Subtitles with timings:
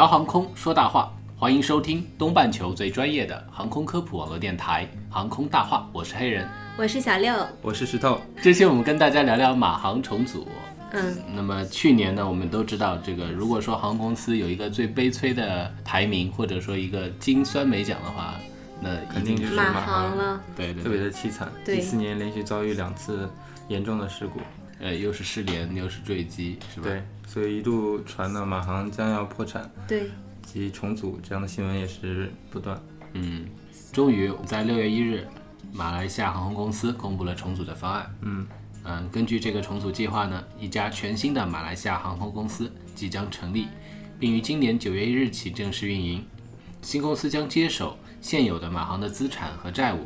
[0.00, 6.48] 聊航空说大话，欢迎收听东半球最专业的航空科普网络电台《航空大话》，我是黑人。
[6.78, 8.18] 我是小六，我是石头。
[8.40, 10.48] 这期我们跟大家聊聊马航重组。
[10.92, 18.36] 嗯，那么去年呢，我们都知道，这个如果说航空公司有一个最悲催的排名，或者说一个金酸梅奖的话，
[18.80, 21.76] 那肯定就是马马航了，对对特别，的凄惨，对。
[21.76, 23.28] 一四年连续遭遇两次
[23.68, 24.40] 严重的事故，
[24.80, 26.88] 呃，又是失联，又是坠机，是吧？
[26.88, 30.10] 对，所以一度传到马航将要破产对，
[30.42, 32.80] 及重组这样的新闻也是不断。
[33.12, 33.46] 嗯，
[33.92, 35.26] 终于在六月一日，
[35.72, 38.14] 马来西亚航空公司公布了重组的方案。
[38.22, 38.46] 嗯
[38.82, 43.68] 嗯，根据这个重组计划呢，一家全新的马来西亚航空公司即将成立，
[44.18, 46.24] 并于今年九月一日起正式运营。
[46.80, 49.98] 新公司将接手现有的马航的资产和债务，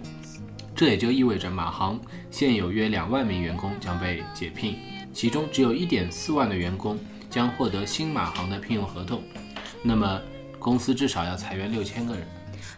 [0.74, 4.76] 这也就意味着马航现有约两万名员工将被解聘，
[5.12, 6.98] 其中只有一点四万的员工
[7.30, 9.22] 将获得新马航的聘用合同。
[9.82, 10.20] 那么，
[10.58, 12.26] 公司至少要裁员六千个人。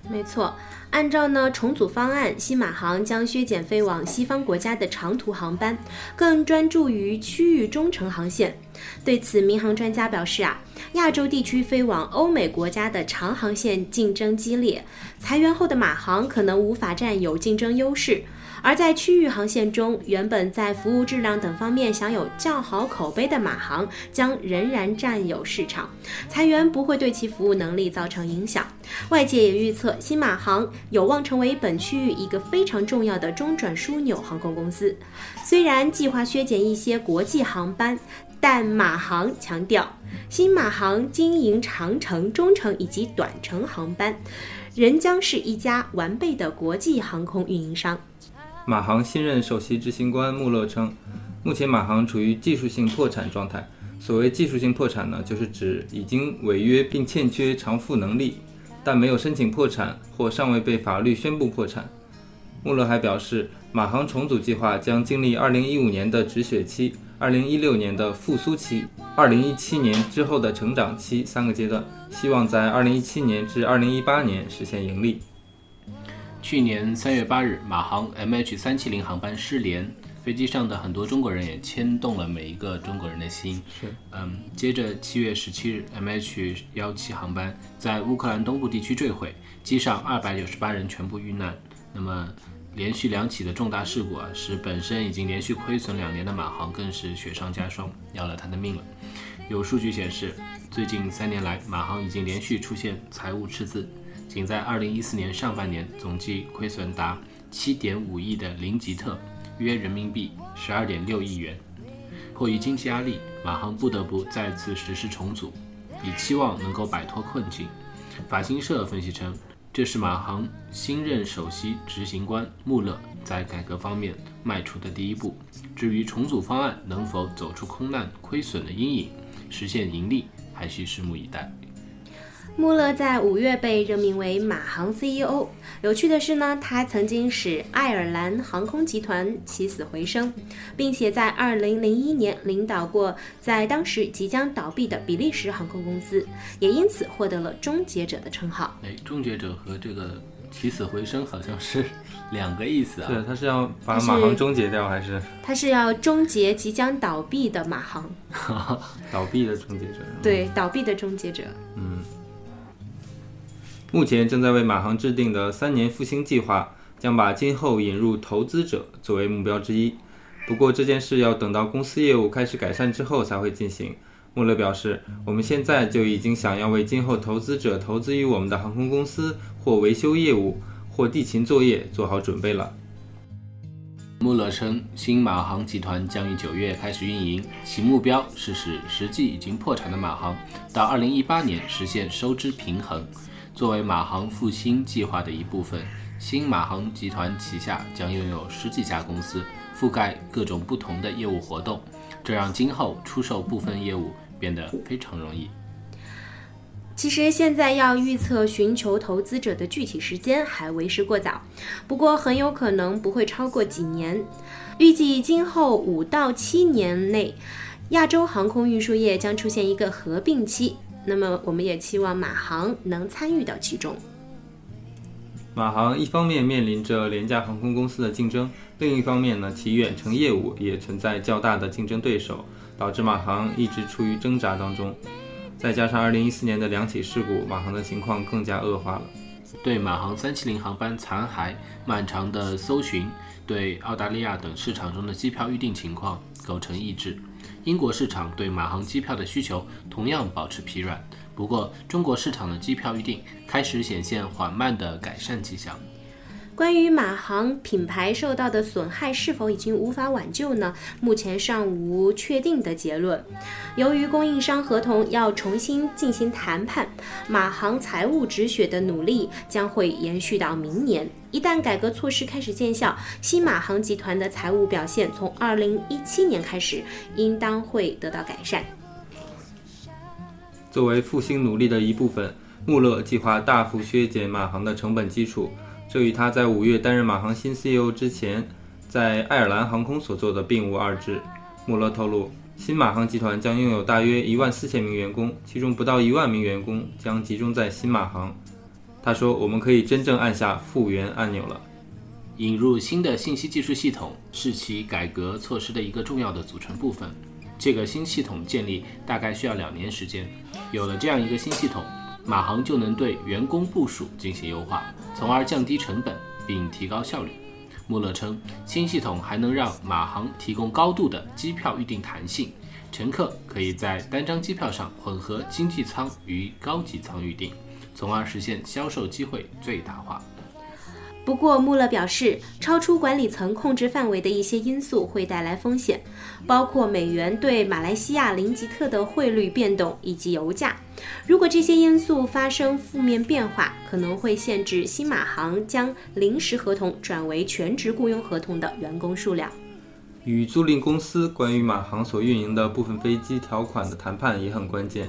[0.08, 0.54] 没错。
[0.90, 5.76] 按照呢重组方案，新马航将削减飞往西方国家的长途航班，
[6.14, 8.58] 更专注于区域中程航线。
[9.04, 14.84] 对此，民航专家表示啊，亚洲地区飞往欧美国家的长航线竞争激烈，
[15.18, 18.22] 裁员后的马航可能无法占有竞争优势。
[18.66, 25.88] 而在区域航线中，原本在服务质量等方面享有较好口碑的马航将仍然占有市场，
[26.28, 28.66] 裁员不会对其服务能力造成影响。
[29.10, 34.92] 外界也预测，新马航有望成为本区域一个非常重要的中转枢纽航空公司。
[35.44, 37.96] 虽然计划削减一些国际航班，
[38.40, 39.88] 但马航强调，
[40.28, 44.12] 新马航经营长程、中程以及短程航班，
[44.74, 47.96] 仍将是一家完备的国际航空运营商。
[48.68, 50.92] 马航新任首席执行官穆勒称，
[51.44, 53.64] 目前马航处于技术性破产状态。
[54.00, 58.38] 所谓技术性破产呢，就是指已经违约并欠缺偿付能力，
[58.82, 61.88] 但没有申请破产或尚未被法律宣布破产。
[62.64, 68.84] 穆勒还表示，马航重组计划将经历2015年的止血期、2016年的复苏期、
[69.16, 75.20] 2017年之后的成长期三个阶段，希望在2017年至2018年实现盈利。
[76.42, 79.92] 去年三月八日，马航 MH 三七零航班失联，
[80.22, 83.60] 飞机上的很多中国人也牵动了每一个中国人的心。
[83.80, 91.52] 是，嗯，接着七月十七日，MH 幺七航班在乌克兰东部地区坠毁，机上二百九十八人全部遇难。
[91.92, 92.28] 那么，
[92.76, 98.82] 连续两起的重大事故啊，使本身已经连续亏损两年的马航更是雪上加霜，要了他的命了。
[99.48, 100.34] 有数据显示，
[100.70, 103.88] 最近三年来，马航已经连续出现财务赤字。
[104.36, 107.18] 仅在2014年上半年，总计亏损达
[107.50, 109.18] 7.5亿的林吉特，
[109.56, 111.58] 约人民币12.6亿元。
[112.34, 115.54] 迫于经济压力，马航不得不再次实施重组，
[116.04, 117.66] 以期望能够摆脱困境。
[118.28, 119.34] 法新社分析称，
[119.72, 124.14] 这是马航新任首席执行官穆勒在改革方面
[124.44, 125.34] 迈出的第一步。
[125.74, 129.08] 至于重组方案能否走出空难亏损的阴影，
[129.48, 131.50] 实现盈利，还需拭目以待。
[132.56, 135.46] 穆勒在五月被任命为马航 CEO。
[135.82, 140.32] 有趣的是呢，他曾经使爱尔兰航空集团起死回生，
[140.74, 146.26] 并且在2001年领导过在当时即将倒闭的比利时航空公司，
[146.58, 148.74] 也因此获得了“终结者”的称号。
[148.82, 150.20] 哎，终结者和这个
[150.50, 151.84] 起死回生好像是
[152.32, 153.08] 两个意思啊。
[153.12, 158.10] 对，他是要把马航终结掉，还是他是要终结即将倒闭的马航，
[159.12, 159.98] 倒闭的终结者？
[160.22, 161.44] 对，倒闭的终结者。
[163.92, 169.94] 目前正在为马航制定的三年复兴计划，将把今后引入投资者作为目标之一。
[170.46, 173.94] 不过这件事要等到公司业务开始改善之后才会进行。
[174.34, 180.60] 穆勒表示，我们现在就已经想要为今后投资者投资于我们的航空公司或维修业务
[180.90, 182.74] 或地勤作业做好准备了。
[184.18, 190.36] 穆勒称，新马航集团将于九月开始运营，其目标是使实际已经破产的马航
[190.72, 193.06] 到二零一八年实现收支平衡。
[193.56, 195.80] 作为马航复兴计划的一部分，
[196.18, 199.42] 新马航集团旗下将拥有十几家公司，
[199.74, 201.80] 覆盖各种不同的业务活动，
[202.22, 205.48] 这让今后出售部分业务变得非常容易。
[206.94, 211.40] 其实现在要预测寻求投资者的具体时间还为时过早，
[211.88, 214.22] 不过很有可能不会超过几年。
[214.78, 217.34] 预计今后五到七年内，
[217.88, 220.76] 亚洲航空运输业将出现一个合并期。
[221.06, 223.94] 那么，我们也期望马航能参与到其中。
[225.54, 232.44] 马航一方面面临着廉价航空公司的竞争，另一方面呢，其远程业务也存在较大的竞争对手，
[232.76, 234.94] 导致马航一直处于挣扎当中。
[235.56, 239.02] 再加上2014年的两起事故，马航的情况更加恶化了。
[239.62, 241.54] 对马航370航班残骸
[241.86, 243.06] 漫长的搜寻，
[243.46, 247.16] 对澳大利亚等市场中的机票预订情况构成抑制。
[247.64, 251.02] 英国市场对马航机票的需求同样保持疲软，
[251.34, 255.78] 不过中国市场的机票预订开始显现缓慢的改善迹象。
[256.56, 260.72] 关于马航品牌受到的损害是否已经无法挽救呢？
[261.02, 263.22] 目前尚无确定的结论。
[263.76, 266.88] 由于供应商合同要重新进行谈判，
[267.28, 271.06] 马航财务止血的努力将会延续到明年。
[271.30, 276.82] 一旦改革措施开始见效，新马航集团的财务表现从2017年开始
[277.16, 278.64] 应当会得到改善。
[280.70, 285.50] 作为复兴努力的一部分，穆勒计划大幅削减马航的成本基础。
[285.96, 288.46] 这与他在五月担任马航新 CEO 之前，
[288.86, 291.22] 在爱尔兰航空所做的并无二致。
[291.64, 298.36] 穆勒透露，新马航集团将拥有大约一万四千名员工，其中不到一万名员工将集中在新马航。
[299.02, 301.58] 他说：“我们可以真正按下复原按钮了。”
[302.36, 307.08] 引入新的信息技术系统是其改革措施的一个重要的组成部分。
[307.58, 310.28] 这个新系统建立大概需要两年时间。
[310.72, 311.82] 有了这样一个新系统。
[312.26, 314.84] 马航就能对员工部署进行优化，
[315.14, 317.30] 从而降低成本并提高效率。
[317.86, 322.52] 穆勒称，新系统还能让马航提供高度的机票预订弹性，
[322.90, 327.52] 乘客可以在单张机票上混合经济舱与高级舱预订，
[327.94, 330.20] 从而实现销售机会最大化。
[331.26, 336.00] 不过，穆勒表示，超出管理层控制范围的一些因素会带来风险，
[336.46, 340.76] 包括美元对马来西亚林吉特的汇率变动以及油价。
[341.26, 349.50] 如果这些因素发生负面变化，可能会限制新马航将临时合同转为全职雇佣合同的员工数量。
[350.22, 355.08] 与租赁公司关于马航所运营的部分飞机条款的谈判也很关键。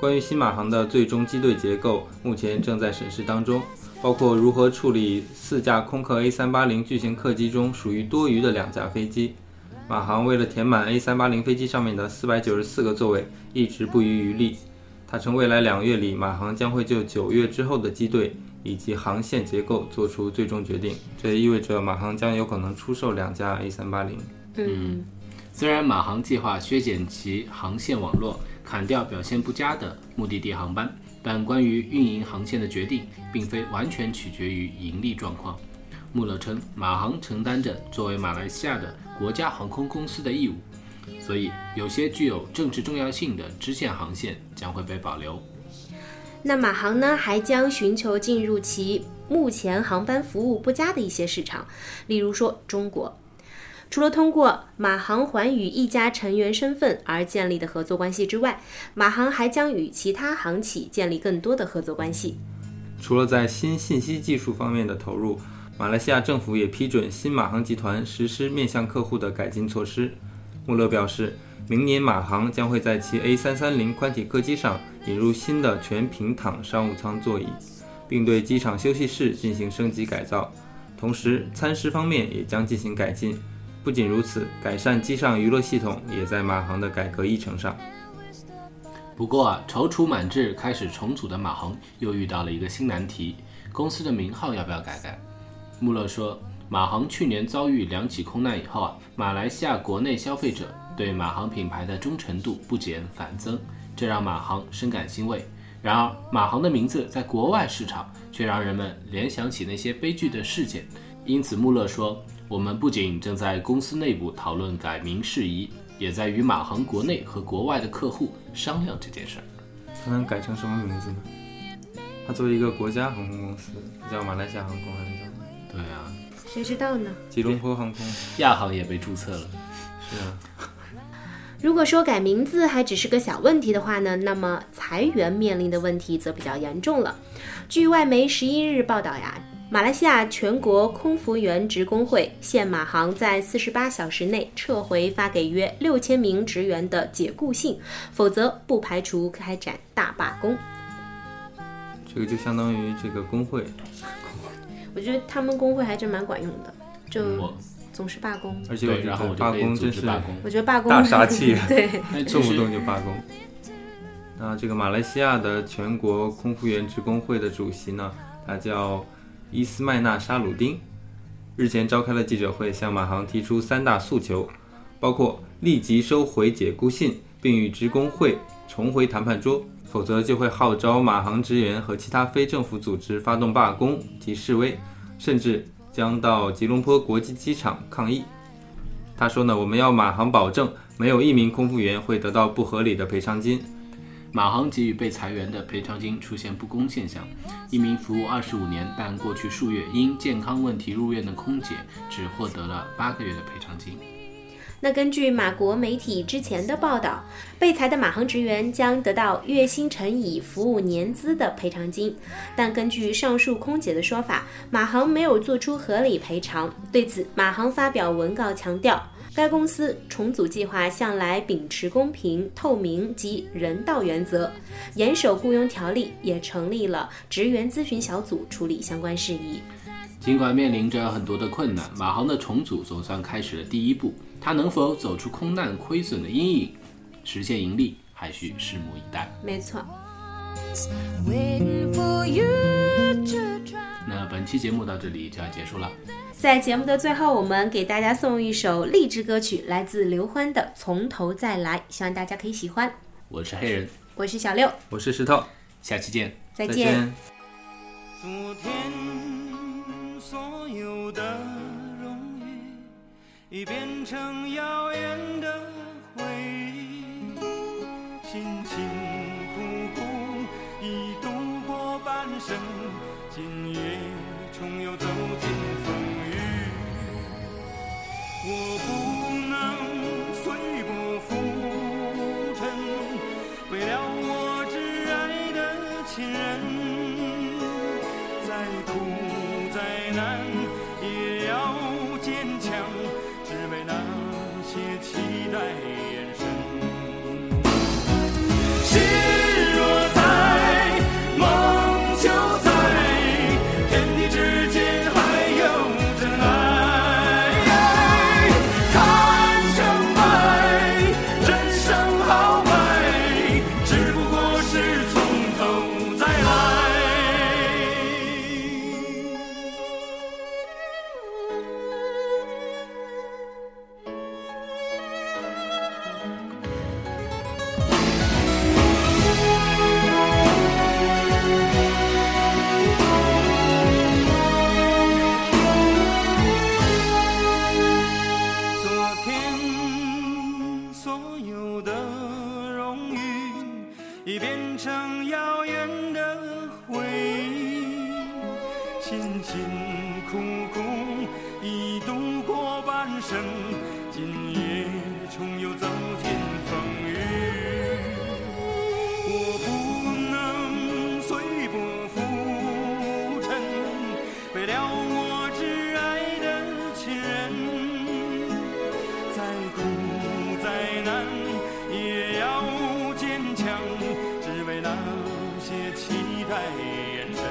[0.00, 3.60] 关于新马航的最终机队结构，目前正在审视当中。
[4.02, 9.34] 包括如何处理四架空客 A380 巨型客机中属于多余的两架飞机。
[9.86, 14.56] 马航为了填满 A380 飞机上面的494个座位，一直不遗余力。
[15.06, 20.94] 他称，未来两月里，马航将会就九月之后的机队以及航线结构做出最终决定。
[21.20, 24.10] 这也意味着马航将有可能出售两架 A380。
[24.54, 25.04] 嗯，
[25.52, 30.96] 虽然马航计划削减其航线网络，砍掉表现不佳的目的地航班。
[31.22, 35.58] 但关于运营航线的决定，并非完全取决于盈利状况。
[36.12, 40.54] 穆勒称，马航承担着作为马来西亚的国家航空公司的义务，
[41.20, 45.40] 所以有些具有政治重要性的支线航线将会被保留。
[46.42, 51.66] 那马航呢，还将寻求进入其目前航班服务不佳的一些市场，
[52.06, 53.16] 例如说中国。
[53.90, 58.60] 除了通过马航寰宇一家成员身份而建立的合作关系之外，
[58.94, 62.38] 马航还将与其他航企建立更多的合作关系。
[63.00, 65.40] 除了在新信息技术方面的投入，
[65.76, 70.12] 马来西亚政府也批准新马航集团实施面向客户的改进措施。
[70.66, 71.36] 穆勒表示，
[71.68, 74.78] 明年马航将会在其 A330 宽体客机上
[75.08, 77.48] 引入新的全平躺商务舱座椅，
[78.06, 80.52] 并对机场休息室进行升级改造，
[80.96, 83.36] 同时餐食方面也将进行改进。
[83.82, 87.74] 不仅如此，改善机上娱乐系统也在马航的改革议程上。
[89.16, 93.36] 不过啊，踌躇满志开始重组的马航又遇到了一个新难题：
[93.72, 95.18] 公司的名号要不要改改？
[95.78, 103.58] 穆勒说，马航去年遭遇两起空难以后啊，马来西亚国内消费者对马航品牌的忠诚度不减反增，
[103.96, 105.42] 这让马航深感欣慰。
[105.80, 110.86] 然而，马航的名字在国外市场却让人们联想起那些悲剧的事件，
[111.24, 112.22] 因此穆勒说。
[112.50, 119.44] 我们不仅正在公司内部讨论改名事宜，也在与马航国内和国外的客户商量这件事儿。
[120.04, 121.16] 它能改成什么名字呢？
[122.26, 123.70] 它作为一个国家航空公司，
[124.10, 125.30] 叫马来西亚航空还是叫？
[125.72, 126.12] 对啊，
[126.44, 127.08] 谁知道呢？
[127.28, 128.04] 吉隆坡航空，
[128.38, 129.48] 亚航也被注册了。
[130.10, 130.36] 是啊。
[131.62, 137.14] 如果说改名字还只是个小问题的话呢，那么裁员面临的问题则比较严重了。
[137.68, 139.40] 据外媒十一日报道呀。
[139.72, 147.78] 马来西亚全国空服员职工会限马航在四十八小时内撤回发给约六千名职员的解雇信，
[148.10, 150.58] 否则不排除开展大罢工。
[152.12, 153.64] 这个就相当于这个工会，
[154.92, 156.74] 我觉得他们工会还真蛮管用的，
[157.08, 157.56] 就我
[157.92, 158.60] 总是罢工。
[158.64, 160.34] 对，而且我觉然后罢就可以组工真是罢工。
[160.42, 161.86] 我觉得罢工大杀器 对，
[162.24, 163.14] 动不动就罢工。
[164.36, 168.10] 那这个马来西亚的全国空服员职工会的主席呢，
[168.44, 169.06] 他叫
[169.52, 170.78] 伊斯麦纳沙鲁丁，
[171.56, 174.48] 日前召开了记者会，向马航提出三大诉求，
[175.00, 178.38] 包括立即收回解雇信，并与职工会
[178.68, 184.78] 重回谈判桌，否则就会号召马航职员和其他非政府组织发动罢工及示威，
[185.18, 188.22] 甚至将到吉隆坡国际机场抗议。
[189.16, 193.60] 他说呢，我们要马航保证没有一名空服员会得到不合理的赔偿金。
[194.32, 197.26] 马航给予被裁员的赔偿金出现不公现象，
[197.68, 201.74] 一名服务二十五年但过去数月因健康问题入院的空姐，
[202.08, 203.98] 只获得了八个月的赔偿金。
[204.82, 207.22] 那根据马国媒体之前的报道，
[207.58, 212.16] 被裁的马航职员将得到月薪乘以服务年资的赔偿金，
[212.56, 216.72] 但根据上述空姐的说法，马航没有做出合理赔偿。
[216.90, 224.50] 对此，马航发表文告强调，该公司重组计划向来秉持公平、透明及人道原则，
[224.96, 229.60] 严守雇佣条例，也成立了职员咨询小组处理相关事宜。
[230.18, 234.12] 尽管面临着很多的困难，马航的重组总算开始了第一步。
[234.40, 236.74] 它能否走出空难亏损的阴影，
[237.24, 239.30] 实现盈利，还需拭目以待。
[239.42, 239.84] 没错。
[244.06, 245.90] 那本期节目到这里就要结束了。
[246.32, 252.92] 在节目的最后，我们给大家送一首励志歌曲，来自刘欢的《从头再来》，希望大家可以喜欢。
[253.28, 255.44] 我是黑人，我是小六，我是石头，
[255.82, 257.12] 下期见，再再见。
[258.22, 258.72] 昨天
[260.18, 261.38] 所有的
[262.02, 265.60] 荣誉，已变成遥远的
[266.16, 267.04] 回忆。
[268.30, 268.88] 辛辛
[269.54, 269.60] 苦
[269.94, 270.00] 苦
[270.80, 271.28] 已度
[271.66, 272.56] 过半生，
[273.34, 273.69] 今
[290.10, 290.40] 再难
[291.00, 291.76] 也要
[292.20, 292.72] 坚强，
[293.44, 293.94] 只为那
[294.64, 295.12] 些期
[295.52, 295.58] 待
[296.10, 296.40] 眼神。
[349.10, 349.58] 辛辛
[350.30, 350.38] 苦
[350.72, 350.78] 苦
[351.60, 353.36] 已度过半生，
[354.08, 354.86] 今夜
[355.28, 355.88] 重又走
[356.22, 356.30] 进
[356.66, 357.18] 风雨。
[359.26, 359.34] 我
[359.66, 359.68] 不
[360.30, 361.28] 能随
[361.72, 361.74] 波
[362.14, 362.14] 浮
[363.42, 363.50] 沉，
[364.54, 365.58] 为了我挚
[365.98, 366.46] 爱的
[366.94, 367.28] 亲人。
[369.34, 369.42] 再
[369.74, 369.82] 苦
[370.62, 371.10] 再难
[371.90, 372.62] 也要
[373.16, 373.76] 坚强，
[374.40, 374.94] 只为那
[375.58, 376.14] 些期
[376.48, 376.62] 待
[377.12, 377.42] 眼神。